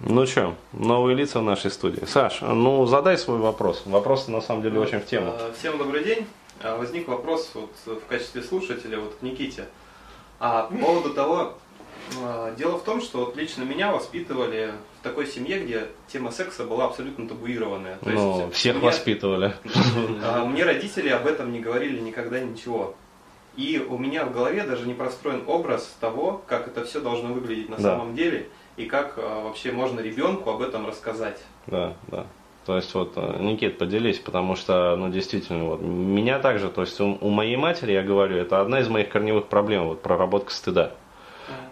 Ну 0.00 0.26
что, 0.26 0.54
новые 0.72 1.16
лица 1.16 1.40
в 1.40 1.42
нашей 1.42 1.70
студии. 1.70 2.04
Саш, 2.04 2.40
ну 2.42 2.84
задай 2.86 3.16
свой 3.16 3.38
вопрос. 3.38 3.82
Вопрос 3.86 4.28
на 4.28 4.40
самом 4.42 4.62
деле 4.62 4.78
очень 4.78 5.00
в 5.00 5.06
тему. 5.06 5.32
А, 5.34 5.52
Всем 5.58 5.78
добрый 5.78 6.04
день. 6.04 6.26
А, 6.62 6.76
Возник 6.76 7.08
вопрос 7.08 7.50
вот 7.54 7.70
в 7.86 8.06
качестве 8.06 8.42
слушателя 8.42 9.00
вот 9.00 9.14
к 9.14 9.22
Никите. 9.22 9.66
А 10.38 10.64
по 10.64 10.76
поводу 10.76 11.14
того, 11.14 11.54
дело 12.58 12.76
в 12.78 12.82
том, 12.84 13.00
что 13.00 13.24
вот 13.24 13.36
лично 13.36 13.62
меня 13.62 13.90
воспитывали 13.90 14.72
в 15.00 15.02
такой 15.02 15.26
семье, 15.26 15.60
где 15.60 15.86
тема 16.12 16.30
секса 16.30 16.64
была 16.64 16.84
абсолютно 16.84 17.26
табуированная. 17.26 17.96
То 17.96 18.10
Ну, 18.10 18.40
есть 18.44 18.54
всех 18.54 18.76
мне- 18.76 18.84
воспитывали. 18.84 19.54
а, 20.22 20.44
Мне 20.44 20.62
родители 20.64 21.08
об 21.08 21.26
этом 21.26 21.52
не 21.52 21.60
говорили 21.60 21.98
никогда 22.00 22.38
ничего. 22.38 22.94
И 23.56 23.78
у 23.88 23.96
меня 23.96 24.26
в 24.26 24.32
голове 24.34 24.62
даже 24.64 24.86
не 24.86 24.92
простроен 24.92 25.42
образ 25.46 25.90
того, 25.98 26.42
как 26.46 26.68
это 26.68 26.84
все 26.84 27.00
должно 27.00 27.32
выглядеть 27.32 27.70
на 27.70 27.76
Да. 27.76 27.82
самом 27.82 28.14
деле, 28.14 28.50
и 28.76 28.86
как 28.86 29.14
а, 29.16 29.42
вообще 29.44 29.72
можно 29.72 30.00
ребенку 30.00 30.50
об 30.50 30.62
этом 30.62 30.86
рассказать. 30.86 31.40
Да, 31.66 31.94
да. 32.08 32.26
То 32.66 32.76
есть 32.76 32.92
вот, 32.94 33.12
э, 33.14 33.36
Никит, 33.40 33.78
поделись, 33.78 34.18
потому 34.18 34.56
что, 34.56 34.96
ну, 34.96 35.08
действительно, 35.08 35.64
вот, 35.66 35.80
меня 35.80 36.40
также, 36.40 36.68
то 36.68 36.80
есть 36.80 37.00
у, 37.00 37.16
у 37.20 37.30
моей 37.30 37.56
матери, 37.56 37.92
я 37.92 38.02
говорю, 38.02 38.36
это 38.36 38.60
одна 38.60 38.80
из 38.80 38.88
моих 38.88 39.08
корневых 39.08 39.46
проблем, 39.46 39.86
вот, 39.86 40.02
проработка 40.02 40.52
стыда. 40.52 40.92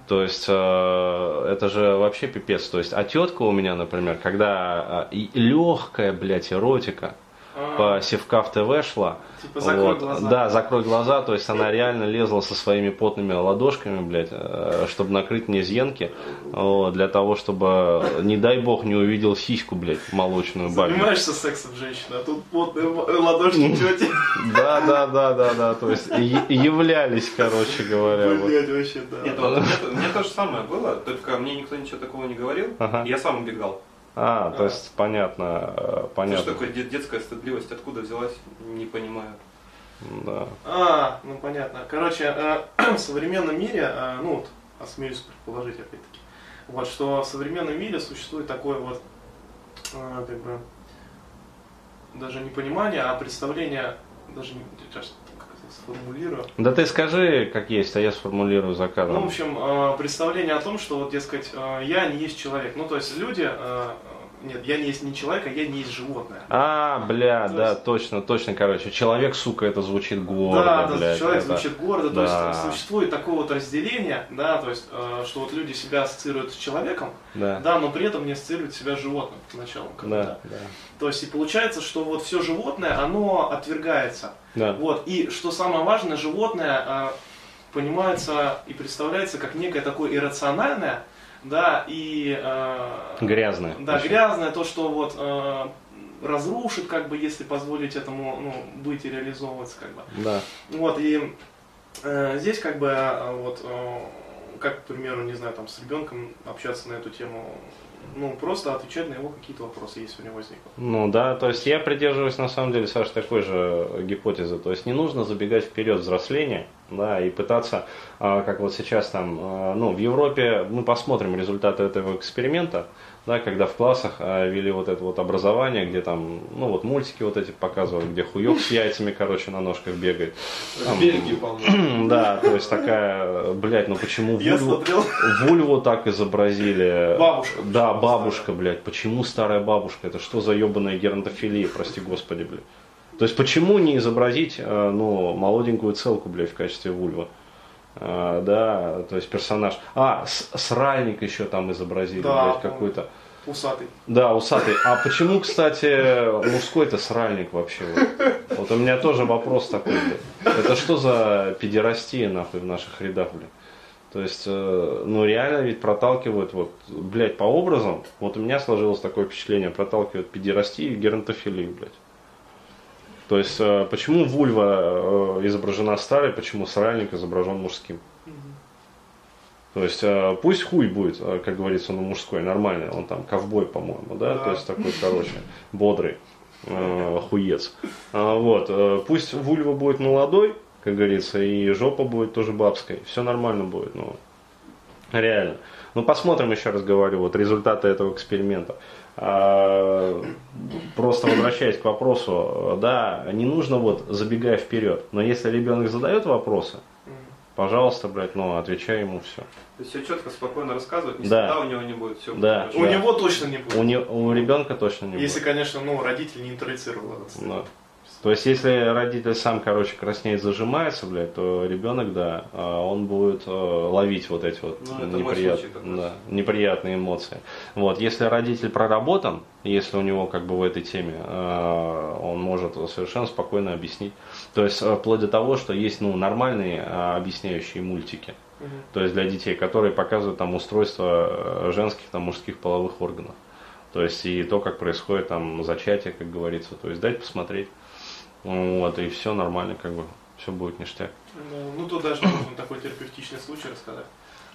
То 0.06 0.22
есть 0.22 0.45
э, 0.48 1.48
это 1.50 1.68
же 1.68 1.96
вообще 1.96 2.26
пипец. 2.26 2.68
То 2.68 2.78
есть, 2.78 2.92
а 2.92 3.02
тетка 3.04 3.42
у 3.42 3.50
меня, 3.50 3.74
например, 3.74 4.18
когда 4.23 5.09
э, 5.10 5.16
легкая, 5.32 6.12
блядь, 6.12 6.52
эротика 6.52 7.14
по 7.76 8.00
Севкав 8.02 8.50
ТВ 8.52 8.84
шла. 8.84 9.18
Типа 9.42 9.60
закрой 9.60 9.84
вот, 9.84 9.98
глаза. 9.98 10.28
Да, 10.28 10.50
закрой 10.50 10.82
глаза. 10.82 11.22
То 11.22 11.34
есть 11.34 11.48
она 11.48 11.70
реально 11.70 12.04
лезла 12.04 12.40
со 12.40 12.54
своими 12.54 12.90
потными 12.90 13.32
ладошками, 13.32 14.00
блядь, 14.00 14.28
э, 14.30 14.86
чтобы 14.88 15.10
накрыть 15.12 15.48
мне 15.48 15.62
зенки. 15.62 16.12
вот, 16.45 16.92
для 16.95 17.09
того, 17.09 17.36
чтобы, 17.36 18.04
не 18.22 18.36
дай 18.36 18.59
бог, 18.59 18.84
не 18.84 18.95
увидел 18.95 19.36
сиську, 19.36 19.74
блядь, 19.74 20.12
молочную 20.12 20.70
бабью. 20.70 20.96
Занимаешься 20.96 21.32
сексом 21.32 21.74
женщина, 21.76 22.18
а 22.20 22.24
тут 22.24 22.42
потные 22.45 22.87
ладошки 22.87 23.76
тети. 23.76 24.09
Да, 24.57 24.80
да, 24.80 25.07
да, 25.07 25.34
да, 25.34 25.54
да. 25.54 25.74
То 25.74 25.90
есть 25.90 26.09
являлись, 26.48 27.30
короче 27.36 27.82
говоря. 27.84 28.34
вот. 28.34 28.46
Блять, 28.46 28.68
вообще, 28.68 29.02
да. 29.10 29.29
Нет, 29.29 29.38
вот, 29.38 29.59
мне, 29.92 30.09
то- 30.12 30.23
же 30.23 30.29
самое 30.29 30.64
было, 30.64 30.96
только 30.96 31.36
мне 31.38 31.57
никто 31.57 31.76
ничего 31.76 31.98
такого 31.98 32.24
не 32.26 32.34
говорил, 32.34 32.68
я 33.04 33.18
сам 33.18 33.42
убегал. 33.42 33.82
А, 34.16 34.52
то 34.52 34.65
есть 34.65 34.93
понятно, 34.96 35.74
э, 35.76 35.82
Что 35.98 36.10
понятно. 36.15 36.52
такое 36.52 36.68
де- 36.68 36.84
детская 36.84 37.18
стыдливость, 37.20 37.73
откуда 37.73 38.01
взялась, 38.01 38.34
не 38.60 38.87
понимаю. 38.87 39.32
Да. 40.24 40.48
А, 40.65 41.20
ну 41.24 41.37
понятно. 41.38 41.80
Короче, 41.88 42.24
э, 42.24 42.65
в 42.95 42.98
современном 42.98 43.59
мире, 43.59 43.90
э, 43.92 44.18
ну 44.23 44.37
вот, 44.37 44.48
осмелюсь 44.79 45.20
предположить 45.20 45.76
опять-таки, 45.80 46.20
вот, 46.68 46.87
что 46.87 47.23
в 47.23 47.26
современном 47.26 47.79
мире 47.79 47.98
существует 47.98 48.46
такое 48.46 48.79
вот, 48.79 49.02
э, 49.95 50.24
как 50.26 50.38
бы, 50.42 50.60
даже 52.15 52.40
не 52.40 52.51
понимание, 52.51 53.02
а 53.02 53.15
представление, 53.16 53.96
даже 54.29 54.54
не, 54.54 54.60
сейчас 54.90 55.12
сформулирую, 55.70 56.45
Да 56.59 56.73
ты 56.73 56.87
скажи, 56.87 57.51
как 57.52 57.70
есть, 57.70 57.96
а 57.96 58.01
я 58.01 58.12
сформулирую 58.12 58.74
за 58.74 58.88
Ну, 58.96 59.20
в 59.20 59.26
общем, 59.26 59.57
э, 59.59 59.96
представление 59.98 60.54
о 60.54 60.60
том, 60.60 60.79
что, 60.79 60.98
вот, 60.98 61.12
дескать, 61.12 61.51
э, 61.54 61.82
я 61.84 62.07
не 62.07 62.18
есть 62.18 62.38
человек. 62.38 62.74
Ну, 62.76 62.84
то 62.84 62.96
есть 62.96 63.18
люди, 63.18 63.48
э, 63.48 63.88
нет, 64.44 64.64
я 64.66 64.76
не 64.78 64.84
есть 64.84 65.03
не 65.03 65.14
человек, 65.14 65.47
а 65.47 65.50
я 65.50 65.66
не 65.66 65.78
есть 65.78 65.91
животное. 65.91 66.42
А, 66.48 67.00
бля, 67.06 67.48
То 67.48 67.54
да, 67.54 67.70
есть- 67.70 67.84
точно, 67.84 68.22
точно, 68.22 68.54
короче. 68.54 68.91
Человек, 68.91 69.34
сука, 69.34 69.66
это 69.66 69.82
звучит 69.82 70.22
гордо, 70.25 70.64
да, 70.64 70.86
да, 70.86 70.97
блядь. 70.97 71.19
человек 71.19 71.38
это- 71.38 71.47
звучит 71.48 71.76
гордо, 71.78 72.09
то 72.10 72.26
Да. 72.26 72.48
есть 72.48 72.62
существует 72.62 73.10
такое 73.10 73.34
вот 73.34 73.50
разделение, 73.50 74.26
да, 74.31 74.59
то 74.59 74.70
есть, 74.70 74.86
э, 74.92 75.25
что 75.26 75.41
вот 75.41 75.53
люди 75.53 75.72
себя 75.72 76.03
ассоциируют 76.03 76.53
с 76.53 76.56
человеком, 76.56 77.10
Да, 77.34 77.60
да, 77.60 77.78
но 77.78 77.91
при 77.91 78.06
этом 78.06 78.26
не 78.26 78.32
ассоциируют 78.32 78.75
себя 78.75 78.97
с 78.97 79.00
животным 79.00 79.38
поначалу. 79.53 79.88
да, 80.03 80.38
да. 80.44 80.56
То 80.98 81.08
есть 81.08 81.22
и 81.22 81.26
получается, 81.26 81.81
что 81.81 82.04
вот 82.04 82.22
все 82.22 82.41
животное, 82.42 82.98
оно 83.03 83.50
отвергается. 83.50 84.32
Да, 84.54 84.72
Вот, 84.75 85.03
и 85.06 85.31
что 85.31 85.50
самое 85.50 85.82
важное, 85.84 86.16
животное 86.16 86.84
э, 86.86 87.08
понимается 87.72 88.58
и 88.66 88.72
представляется 88.74 89.38
как 89.38 89.54
некое 89.54 89.80
такое 89.80 90.14
иррациональное, 90.14 91.02
да, 91.42 91.84
и 91.88 92.38
э, 92.40 93.13
грязное. 93.26 93.74
да, 93.80 93.96
очень. 93.96 94.08
грязное, 94.08 94.50
то, 94.50 94.64
что 94.64 94.88
вот 94.88 95.14
э, 95.18 95.66
разрушит, 96.22 96.86
как 96.86 97.08
бы, 97.08 97.16
если 97.16 97.44
позволить 97.44 97.96
этому 97.96 98.40
ну, 98.40 98.54
быть 98.82 99.04
и 99.04 99.10
реализовываться, 99.10 99.76
как 99.78 99.90
бы. 99.94 100.02
Да, 100.18 100.40
Вот, 100.70 100.98
и 100.98 101.32
э, 102.02 102.38
здесь, 102.38 102.58
как 102.58 102.78
бы, 102.78 102.88
э, 102.88 103.32
вот, 103.32 103.60
э, 103.64 103.98
как, 104.58 104.84
к 104.84 104.86
примеру, 104.86 105.22
не 105.24 105.34
знаю, 105.34 105.54
там, 105.54 105.68
с 105.68 105.80
ребенком 105.80 106.32
общаться 106.46 106.88
на 106.88 106.94
эту 106.94 107.10
тему, 107.10 107.44
ну, 108.16 108.36
просто 108.38 108.74
отвечать 108.74 109.08
на 109.08 109.14
его 109.14 109.30
какие-то 109.30 109.64
вопросы, 109.64 110.00
если 110.00 110.22
у 110.22 110.24
него 110.26 110.36
возникнут. 110.36 110.72
ну 110.76 111.08
да, 111.08 111.34
то 111.36 111.48
есть 111.48 111.66
я 111.66 111.78
придерживаюсь 111.78 112.38
на 112.38 112.48
самом 112.48 112.72
деле, 112.72 112.86
Саш, 112.86 113.10
такой 113.10 113.42
же 113.42 113.88
гипотезы. 114.02 114.58
То 114.58 114.70
есть 114.70 114.86
не 114.86 114.92
нужно 114.92 115.24
забегать 115.24 115.64
вперед 115.64 116.00
взросления, 116.00 116.66
да, 116.90 117.20
и 117.20 117.30
пытаться, 117.30 117.86
а, 118.18 118.42
как 118.42 118.60
вот 118.60 118.74
сейчас 118.74 119.08
там, 119.08 119.38
а, 119.40 119.74
ну, 119.74 119.92
в 119.92 119.98
Европе 119.98 120.66
мы 120.68 120.82
посмотрим 120.82 121.34
результаты 121.36 121.82
этого 121.82 122.16
эксперимента, 122.16 122.86
да, 123.26 123.38
когда 123.38 123.64
в 123.66 123.72
классах 123.72 124.16
а, 124.18 124.46
вели 124.46 124.70
вот 124.70 124.88
это 124.88 125.02
вот 125.02 125.18
образование, 125.18 125.86
где 125.86 126.02
там, 126.02 126.40
ну 126.54 126.68
вот 126.68 126.84
мультики 126.84 127.22
вот 127.22 127.38
эти 127.38 127.52
показывали, 127.52 128.06
где 128.06 128.22
хуёк 128.22 128.60
с 128.60 128.70
яйцами, 128.70 129.12
короче, 129.12 129.50
на 129.50 129.60
ножках 129.62 129.94
бегает. 129.94 130.34
Там- 130.84 130.96
В 130.96 131.00
Бельгии, 131.00 131.34
по-моему. 131.34 132.08
Да, 132.08 132.36
то 132.36 132.54
есть 132.54 132.68
такая, 132.68 133.52
блядь, 133.54 133.88
ну 133.88 133.96
почему 133.96 134.38
Я 134.38 134.56
вульву, 134.56 134.74
смотрел, 134.76 135.04
вульву 135.46 135.80
так 135.80 136.06
изобразили? 136.06 137.16
Бабушка. 137.18 137.62
Да, 137.64 137.94
бабушка, 137.94 138.52
блядь. 138.52 138.82
Почему 138.82 139.24
старая 139.24 139.60
бабушка? 139.60 140.06
Это 140.06 140.18
что 140.18 140.42
за 140.42 140.52
ебаная 140.52 140.98
геронтофилия, 140.98 141.66
прости 141.68 142.00
господи, 142.00 142.42
блядь. 142.44 142.60
То 143.19 143.25
есть 143.25 143.36
почему 143.36 143.78
не 143.78 143.97
изобразить, 143.98 144.56
э, 144.58 144.91
ну, 144.91 145.34
молоденькую 145.34 145.94
целку, 145.94 146.28
блядь, 146.28 146.50
в 146.50 146.54
качестве 146.54 146.91
вульва? 146.91 147.28
А, 147.97 148.42
да, 148.42 149.02
то 149.08 149.16
есть 149.16 149.28
персонаж. 149.28 149.78
А, 149.94 150.25
сральник 150.26 151.22
еще 151.22 151.44
там 151.44 151.70
изобразили, 151.70 152.22
Да, 152.22 152.44
блядь, 152.44 152.62
какой-то. 152.62 153.08
усатый. 153.47 153.86
Да, 154.06 154.34
усатый. 154.34 154.75
А 154.84 154.97
почему, 155.02 155.41
кстати, 155.41 156.50
мужской-то 156.50 156.98
сральник 156.98 157.52
вообще? 157.52 157.84
Вот? 157.94 158.58
вот 158.58 158.70
у 158.72 158.76
меня 158.76 158.97
тоже 158.98 159.25
вопрос 159.25 159.69
такой, 159.69 159.92
блядь. 159.92 160.56
Это 160.58 160.75
что 160.75 160.96
за 160.96 161.56
педерастия, 161.60 162.28
нахуй, 162.28 162.60
в 162.60 162.64
наших 162.64 163.00
рядах, 163.00 163.28
блядь? 163.32 163.50
То 164.12 164.20
есть, 164.20 164.44
э, 164.46 165.02
ну 165.06 165.25
реально 165.25 165.62
ведь 165.62 165.81
проталкивают, 165.81 166.52
вот, 166.52 166.72
блядь, 166.88 167.36
по 167.36 167.44
образам, 167.44 168.04
вот 168.20 168.36
у 168.36 168.41
меня 168.41 168.60
сложилось 168.60 169.00
такое 169.00 169.25
впечатление, 169.25 169.70
проталкивают 169.70 170.31
педерастию 170.31 170.92
и 170.92 170.94
геронтофилию, 170.94 171.75
блядь. 171.75 171.92
То 173.34 173.38
есть, 173.38 173.56
э, 173.58 173.84
почему 173.90 174.26
вульва 174.26 175.40
э, 175.40 175.46
изображена 175.48 175.96
старой, 175.96 176.32
почему 176.32 176.66
сральник 176.66 177.12
изображен 177.12 177.56
мужским? 177.56 177.98
То 179.72 179.82
есть 179.82 180.04
э, 180.04 180.36
пусть 180.40 180.62
хуй 180.62 180.86
будет, 180.86 181.18
как 181.18 181.56
говорится, 181.56 181.92
ну 181.92 182.02
мужской, 182.02 182.42
нормальный, 182.42 182.90
он 182.90 183.06
там 183.06 183.24
ковбой, 183.24 183.66
по-моему, 183.66 184.14
да, 184.14 184.34
Да. 184.34 184.44
то 184.44 184.50
есть 184.52 184.64
такой, 184.68 184.92
короче, 185.00 185.32
бодрый 185.72 186.18
хуец. 187.28 187.74
А, 188.12 188.36
вот, 188.38 189.06
пусть 189.06 189.34
вульва 189.34 189.72
будет 189.72 189.98
молодой, 189.98 190.54
как 190.84 190.94
говорится, 190.94 191.42
и 191.42 191.70
жопа 191.70 192.04
будет 192.04 192.34
тоже 192.34 192.52
бабской, 192.52 193.02
все 193.04 193.24
нормально 193.24 193.64
будет, 193.64 193.96
ну, 193.96 194.14
реально. 195.10 195.56
Ну, 195.94 196.03
посмотрим 196.03 196.50
еще 196.50 196.71
раз 196.71 196.82
говорю, 196.82 197.19
вот 197.21 197.37
результаты 197.37 197.88
этого 197.88 198.12
эксперимента. 198.12 198.75
А, 199.16 200.22
Просто 200.97 201.28
возвращаясь 201.28 201.78
к 201.78 201.84
вопросу, 201.84 202.78
да, 202.81 203.25
не 203.32 203.44
нужно 203.44 203.78
вот 203.78 204.05
забегая 204.09 204.56
вперед, 204.56 205.05
но 205.12 205.22
если 205.22 205.50
ребенок 205.50 205.88
задает 205.88 206.27
вопросы, 206.27 206.78
пожалуйста, 207.55 208.09
блядь, 208.09 208.34
ну, 208.34 208.56
отвечай 208.56 209.00
ему 209.00 209.21
все. 209.21 209.43
То 209.77 209.81
есть 209.81 209.91
все 209.91 210.05
четко, 210.05 210.31
спокойно 210.31 210.75
рассказывать, 210.75 211.21
не 211.21 211.28
Да. 211.28 211.47
всегда 211.47 211.60
у 211.60 211.69
него 211.71 211.82
не 211.82 211.93
будет 211.94 212.19
все. 212.19 212.34
Да. 212.34 212.69
У 212.75 212.84
него 212.84 213.12
точно 213.12 213.47
не 213.47 213.59
будет. 213.59 213.76
У, 213.76 213.82
не- 213.85 213.99
у 213.99 214.32
ребенка 214.32 214.75
точно 214.75 215.06
не 215.06 215.20
Если, 215.20 215.38
будет. 215.38 215.44
конечно, 215.44 215.81
ну, 215.81 216.02
родитель 216.02 216.43
не 216.43 216.50
интроицировал. 216.50 217.14
Да. 217.40 217.64
То 218.25 218.31
есть, 218.31 218.47
если 218.47 218.71
родитель 218.88 219.35
сам, 219.35 219.61
короче, 219.61 219.97
краснеет, 219.97 220.43
зажимается, 220.43 221.05
блядь, 221.05 221.35
то 221.35 221.67
ребенок, 221.67 222.15
да, 222.15 222.47
а, 222.55 222.81
он 222.81 223.05
будет 223.05 223.43
э, 223.47 223.50
ловить 223.50 224.31
вот 224.31 224.44
эти 224.44 224.59
вот 224.62 224.81
Ну, 224.99 225.19
неприят- 225.19 225.61
случай 225.61 225.75
да, 225.85 226.15
неприятные 226.31 226.94
эмоции. 226.94 227.37
Вот, 227.75 228.00
если 228.00 228.25
родитель 228.25 228.71
проработан, 228.71 229.43
если 229.62 229.99
у 229.99 230.00
него 230.00 230.26
как 230.26 230.47
бы 230.47 230.56
в 230.56 230.62
этой 230.62 230.81
теме, 230.81 231.17
э, 231.23 232.19
он 232.23 232.41
может 232.41 232.76
совершенно 232.88 233.26
спокойно 233.26 233.75
объяснить. 233.75 234.15
То 234.55 234.65
есть, 234.65 234.81
э, 234.81 234.97
вплоть 234.97 235.21
до 235.21 235.29
того, 235.29 235.59
что 235.59 235.75
есть, 235.75 236.00
ну, 236.00 236.17
нормальные 236.17 236.82
объясняющие 236.82 237.82
мультики. 237.82 238.32
Мгм. 238.59 238.71
То 238.94 239.00
есть 239.03 239.12
для 239.12 239.25
детей, 239.26 239.55
которые 239.55 239.93
показывают 239.93 240.38
там 240.38 240.55
устройство 240.55 241.71
женских, 241.75 242.06
там 242.11 242.23
мужских 242.23 242.56
половых 242.56 243.03
органов. 243.03 243.32
То 243.93 244.03
есть 244.03 244.25
и 244.25 244.43
то, 244.44 244.61
как 244.61 244.79
происходит 244.79 245.29
там 245.29 245.62
зачатие, 245.62 246.15
как 246.15 246.31
говорится. 246.31 246.75
То 246.75 246.88
есть 246.88 247.03
дать 247.03 247.21
посмотреть. 247.21 247.69
Вот, 248.44 248.99
и 248.99 249.08
все 249.08 249.35
нормально, 249.35 249.75
как 249.75 249.93
бы, 249.93 250.05
все 250.37 250.52
будет 250.52 250.79
ништяк. 250.79 251.11
Ну, 251.50 251.73
ну, 251.79 251.88
тут 251.88 252.02
даже 252.02 252.23
можно 252.23 252.55
такой 252.56 252.79
терапевтичный 252.81 253.38
случай 253.38 253.69
рассказать. 253.69 254.06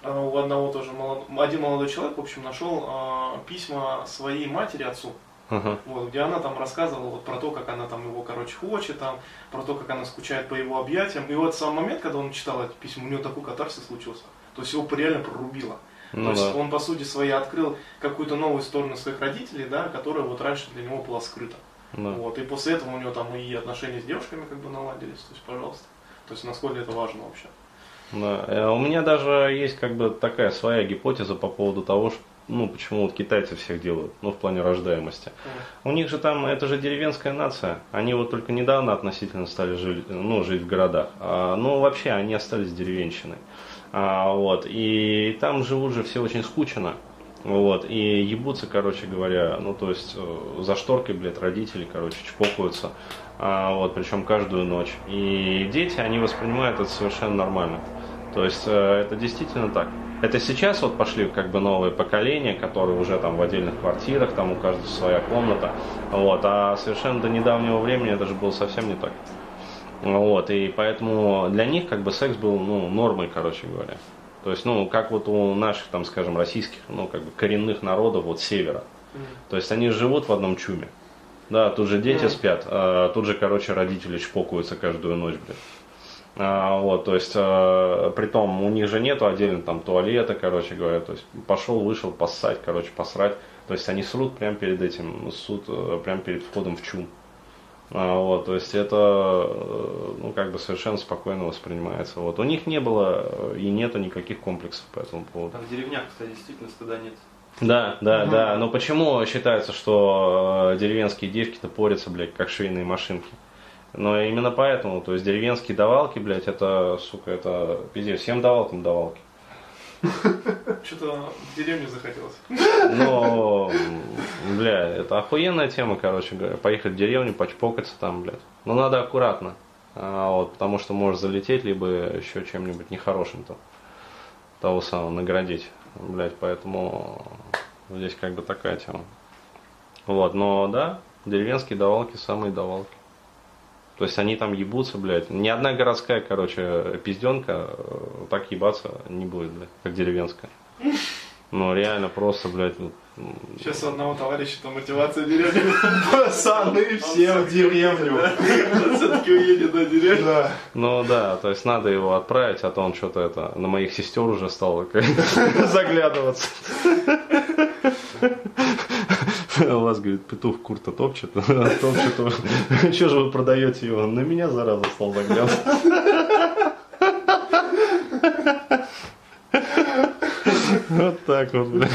а, 0.02 0.20
у 0.20 0.36
одного 0.36 0.72
тоже 0.72 0.92
молод... 0.92 1.24
один 1.36 1.60
молодой 1.60 1.88
человек, 1.88 2.16
в 2.16 2.20
общем, 2.20 2.42
нашел 2.42 2.84
а, 2.88 3.38
письма 3.46 4.04
своей 4.06 4.46
матери 4.46 4.84
отцу. 4.84 5.12
Ага. 5.50 5.78
Вот, 5.84 6.10
где 6.10 6.20
она 6.20 6.38
там 6.38 6.56
рассказывала 6.56 7.10
вот 7.10 7.24
про 7.24 7.36
то, 7.36 7.50
как 7.50 7.68
она 7.68 7.88
там 7.88 8.08
его, 8.08 8.22
короче, 8.22 8.54
хочет, 8.54 9.00
там, 9.00 9.18
про 9.50 9.62
то, 9.62 9.74
как 9.74 9.90
она 9.90 10.04
скучает 10.04 10.48
по 10.48 10.54
его 10.54 10.78
объятиям. 10.78 11.26
И 11.28 11.34
вот 11.34 11.56
сам 11.56 11.74
момент, 11.74 12.00
когда 12.00 12.18
он 12.18 12.30
читал 12.30 12.64
эти 12.64 12.72
письма, 12.74 13.06
у 13.06 13.10
него 13.10 13.22
такой 13.22 13.42
катарсис 13.42 13.84
случился. 13.84 14.22
То 14.54 14.62
есть 14.62 14.72
его 14.72 14.86
реально 14.92 15.24
прорубило. 15.24 15.76
Ну 16.12 16.24
То 16.24 16.30
есть 16.30 16.52
да. 16.52 16.58
он, 16.58 16.70
по 16.70 16.78
сути 16.78 17.02
своей, 17.02 17.32
открыл 17.32 17.76
какую-то 18.00 18.36
новую 18.36 18.62
сторону 18.62 18.96
своих 18.96 19.20
родителей, 19.20 19.64
да, 19.64 19.88
которая 19.88 20.22
вот 20.22 20.40
раньше 20.40 20.68
для 20.72 20.84
него 20.84 20.98
была 20.98 21.20
скрыта. 21.20 21.56
Да. 21.92 22.10
Вот, 22.10 22.38
и 22.38 22.42
после 22.42 22.74
этого 22.74 22.94
у 22.94 22.98
него 22.98 23.10
там 23.10 23.34
и 23.34 23.54
отношения 23.54 24.00
с 24.00 24.04
девушками 24.04 24.44
как 24.48 24.58
бы 24.58 24.70
наладились, 24.70 25.18
то 25.18 25.32
есть, 25.32 25.42
пожалуйста. 25.42 25.84
То 26.28 26.34
есть, 26.34 26.44
насколько 26.44 26.78
это 26.78 26.92
важно 26.92 27.24
вообще. 27.24 27.46
Да. 28.12 28.44
Э, 28.46 28.68
У 28.68 28.78
меня 28.78 29.02
даже 29.02 29.30
есть 29.52 29.76
как 29.76 29.96
бы 29.96 30.10
такая 30.10 30.50
своя 30.50 30.84
гипотеза 30.84 31.34
по 31.34 31.48
поводу 31.48 31.82
того, 31.82 32.10
что, 32.10 32.20
ну, 32.48 32.68
почему 32.68 33.02
вот 33.02 33.12
китайцы 33.12 33.56
всех 33.56 33.80
делают, 33.80 34.12
ну, 34.22 34.30
в 34.30 34.36
плане 34.36 34.62
рождаемости. 34.62 35.30
У 35.84 35.92
них 35.92 36.08
же 36.08 36.18
там, 36.18 36.46
это 36.46 36.66
же 36.66 36.78
деревенская 36.78 37.32
нация, 37.32 37.78
они 37.92 38.14
вот 38.14 38.30
только 38.30 38.52
недавно 38.52 38.92
относительно 38.92 39.46
стали 39.46 39.76
жить, 39.76 40.04
ну, 40.08 40.42
жить 40.42 40.62
в 40.62 40.66
городах, 40.66 41.10
а, 41.20 41.56
ну, 41.56 41.80
вообще 41.80 42.10
они 42.10 42.34
остались 42.34 42.72
деревенщиной. 42.72 43.38
А, 43.92 44.32
вот, 44.32 44.66
и 44.68 45.36
там 45.40 45.64
живут 45.64 45.94
же 45.94 46.02
все 46.02 46.20
очень 46.20 46.42
скучно, 46.44 46.94
вот, 47.44 47.86
и 47.88 48.22
ебутся, 48.22 48.66
короче 48.66 49.06
говоря, 49.06 49.56
ну, 49.60 49.72
то 49.72 49.88
есть, 49.88 50.14
э, 50.16 50.62
за 50.62 50.76
шторкой, 50.76 51.14
блядь, 51.14 51.40
родители, 51.40 51.88
короче, 51.90 52.18
чпокаются, 52.24 52.90
а, 53.38 53.74
вот, 53.74 53.94
причем 53.94 54.24
каждую 54.24 54.66
ночь. 54.66 54.92
И 55.08 55.68
дети, 55.72 56.00
они 56.00 56.18
воспринимают 56.18 56.80
это 56.80 56.90
совершенно 56.90 57.36
нормально. 57.36 57.80
То 58.34 58.44
есть, 58.44 58.64
э, 58.66 59.00
это 59.00 59.16
действительно 59.16 59.70
так. 59.70 59.88
Это 60.20 60.38
сейчас 60.38 60.82
вот 60.82 60.98
пошли 60.98 61.28
как 61.28 61.50
бы 61.50 61.60
новые 61.60 61.92
поколения, 61.92 62.52
которые 62.52 63.00
уже 63.00 63.18
там 63.18 63.36
в 63.36 63.42
отдельных 63.42 63.80
квартирах, 63.80 64.32
там 64.34 64.52
у 64.52 64.56
каждого 64.56 64.86
своя 64.86 65.20
комната, 65.20 65.72
вот, 66.12 66.40
а 66.44 66.76
совершенно 66.76 67.20
до 67.20 67.30
недавнего 67.30 67.78
времени 67.78 68.12
это 68.12 68.26
же 68.26 68.34
было 68.34 68.50
совсем 68.50 68.86
не 68.86 68.96
так. 68.96 69.12
Вот, 70.02 70.50
и 70.50 70.68
поэтому 70.68 71.48
для 71.50 71.64
них 71.64 71.88
как 71.88 72.02
бы 72.02 72.12
секс 72.12 72.36
был, 72.36 72.58
ну, 72.58 72.90
нормой, 72.90 73.30
короче 73.32 73.66
говоря. 73.66 73.96
То 74.44 74.50
есть, 74.50 74.64
ну, 74.64 74.86
как 74.86 75.10
вот 75.10 75.28
у 75.28 75.54
наших, 75.54 75.86
там, 75.88 76.04
скажем, 76.04 76.36
российских, 76.36 76.78
ну, 76.88 77.06
как 77.06 77.22
бы 77.22 77.30
коренных 77.30 77.82
народов 77.82 78.24
вот 78.24 78.40
севера. 78.40 78.84
То 79.48 79.56
есть 79.56 79.70
они 79.72 79.90
живут 79.90 80.28
в 80.28 80.32
одном 80.32 80.56
чуме. 80.56 80.88
Да, 81.50 81.70
тут 81.70 81.88
же 81.88 81.98
дети 81.98 82.24
Мгм. 82.24 82.30
спят, 82.30 82.64
а 82.66 83.08
тут 83.12 83.26
же, 83.26 83.34
короче, 83.34 83.72
родители 83.72 84.18
чпокаются 84.18 84.76
каждую 84.76 85.16
ночь, 85.16 85.34
блин. 85.34 85.56
А, 86.36 86.78
вот, 86.78 87.04
то 87.04 87.14
есть, 87.14 87.32
э, 87.34 88.12
притом 88.14 88.62
у 88.62 88.68
них 88.70 88.88
же 88.88 89.00
нету 89.00 89.26
отдельно 89.26 89.60
там 89.60 89.80
туалета, 89.80 90.34
короче 90.34 90.76
говоря, 90.76 91.00
то 91.00 91.12
есть 91.12 91.24
пошел, 91.48 91.80
вышел, 91.80 92.12
поссать, 92.12 92.60
короче, 92.64 92.90
посрать. 92.94 93.36
То 93.66 93.74
есть 93.74 93.88
они 93.88 94.04
срут 94.04 94.38
прямо 94.38 94.56
перед 94.56 94.80
этим, 94.80 95.30
срут 95.32 95.64
э, 95.68 96.00
прямо 96.04 96.20
перед 96.20 96.44
входом 96.44 96.76
в 96.76 96.82
чум. 96.82 97.08
А, 97.10 97.19
вот, 97.90 98.46
то 98.46 98.54
есть 98.54 98.74
это, 98.74 98.96
э, 99.48 100.12
ну, 100.22 100.32
как 100.32 100.52
бы 100.52 100.58
совершенно 100.58 100.96
спокойно 100.96 101.44
воспринимается. 101.46 102.20
Вот, 102.20 102.38
у 102.38 102.44
них 102.44 102.66
не 102.66 102.78
было 102.80 103.26
э, 103.54 103.56
и 103.58 103.68
нету 103.68 103.98
никаких 103.98 104.38
комплексов 104.40 104.84
по 104.92 105.00
этому 105.00 105.24
поводу. 105.24 105.52
Там 105.52 105.62
в 105.62 105.68
деревнях, 105.70 106.02
кстати, 106.08 106.30
действительно 106.30 106.68
стыда 106.68 106.98
нет. 106.98 107.14
Да, 107.60 107.96
да, 108.00 108.20
Мгм. 108.22 108.30
да. 108.30 108.56
Но 108.56 108.68
почему 108.68 109.26
считается, 109.26 109.72
что 109.72 110.70
э, 110.74 110.78
деревенские 110.78 111.30
девки-то 111.32 111.66
порятся, 111.68 112.10
блядь, 112.10 112.32
как 112.34 112.48
швейные 112.48 112.84
машинки? 112.84 113.28
Но 113.92 114.20
именно 114.22 114.52
поэтому, 114.52 115.00
то 115.00 115.12
есть 115.14 115.24
деревенские 115.24 115.76
давалки, 115.76 116.20
блядь, 116.20 116.46
это, 116.46 116.96
сука, 117.02 117.32
это 117.32 117.80
пиздец, 117.92 118.20
всем 118.20 118.40
давалкам 118.40 118.84
давалки. 118.84 119.18
Что-то 120.84 121.28
в 121.52 121.56
деревню 121.56 121.88
захотелось. 121.88 122.36
М, 122.48 123.00
бля, 124.60 124.88
это 124.88 125.18
охуенная 125.18 125.68
тема, 125.68 125.96
короче 125.96 126.36
говоря. 126.36 126.56
Поехать 126.56 126.92
в 126.92 126.96
деревню, 126.96 127.32
почпокаться 127.32 127.94
там, 127.98 128.22
блядь. 128.22 128.40
Но 128.66 128.74
надо 128.74 129.00
аккуратно. 129.00 129.54
А, 129.94 130.30
вот, 130.30 130.52
потому 130.52 130.78
что 130.78 130.92
можешь 130.92 131.20
залететь, 131.20 131.64
либо 131.64 131.86
еще 131.86 132.44
чем-нибудь 132.44 132.90
нехорошим 132.90 133.42
там. 133.44 133.56
Того 134.60 134.82
самого 134.82 135.10
наградить. 135.10 135.68
Блядь, 135.94 136.36
поэтому 136.36 137.22
здесь 137.88 138.14
как 138.14 138.34
бы 138.34 138.42
такая 138.42 138.76
тема. 138.76 139.00
Вот, 140.06 140.34
но 140.34 140.68
да, 140.68 141.00
деревенские 141.24 141.78
давалки 141.78 142.16
самые 142.16 142.52
давалки. 142.52 142.94
То 143.96 144.04
есть 144.04 144.18
они 144.18 144.36
там 144.36 144.52
ебутся, 144.52 144.98
блядь. 144.98 145.30
Ни 145.30 145.48
одна 145.48 145.72
городская, 145.72 146.20
короче, 146.20 147.00
пизденка 147.02 147.70
э, 147.76 148.26
так 148.30 148.50
ебаться 148.50 149.00
не 149.08 149.24
будет, 149.24 149.50
блядь, 149.52 149.68
как 149.82 149.94
деревенская. 149.94 150.50
Ну, 151.50 151.74
реально 151.74 152.08
просто, 152.08 152.48
блядь, 152.48 152.78
ну, 152.78 152.92
Сейчас 153.58 153.82
у 153.82 153.88
одного 153.88 154.14
товарища 154.14 154.62
там 154.62 154.74
мотивация 154.74 155.24
деревни. 155.26 155.60
Пацаны 156.10 156.96
все 156.98 157.38
в 157.38 157.50
деревню. 157.50 158.18
Все-таки 158.96 159.32
уедет 159.32 159.74
на 159.74 159.84
деревню. 159.84 160.24
Да. 160.24 160.52
Ну 160.74 161.04
да, 161.04 161.36
то 161.36 161.50
есть 161.50 161.64
надо 161.64 161.90
его 161.90 162.14
отправить, 162.14 162.60
а 162.62 162.70
то 162.70 162.80
он 162.80 162.94
что-то 162.94 163.20
это 163.20 163.52
на 163.56 163.68
моих 163.68 163.92
сестер 163.92 164.22
уже 164.22 164.48
стал 164.48 164.86
заглядываться. 165.66 166.48
У 169.60 169.80
вас, 169.80 170.00
говорит, 170.00 170.24
петух 170.26 170.62
курта 170.62 170.90
топчет, 170.90 171.32
топчет. 171.34 172.94
Что 172.94 173.08
же 173.08 173.20
вы 173.20 173.30
продаете 173.30 173.86
его? 173.86 174.06
На 174.06 174.20
меня 174.20 174.48
зараза 174.48 174.84
стал 174.84 175.12
заглядываться. 175.12 175.99
Вот 181.00 181.24
так 181.24 181.54
вот, 181.54 181.68
бля. 181.68 181.88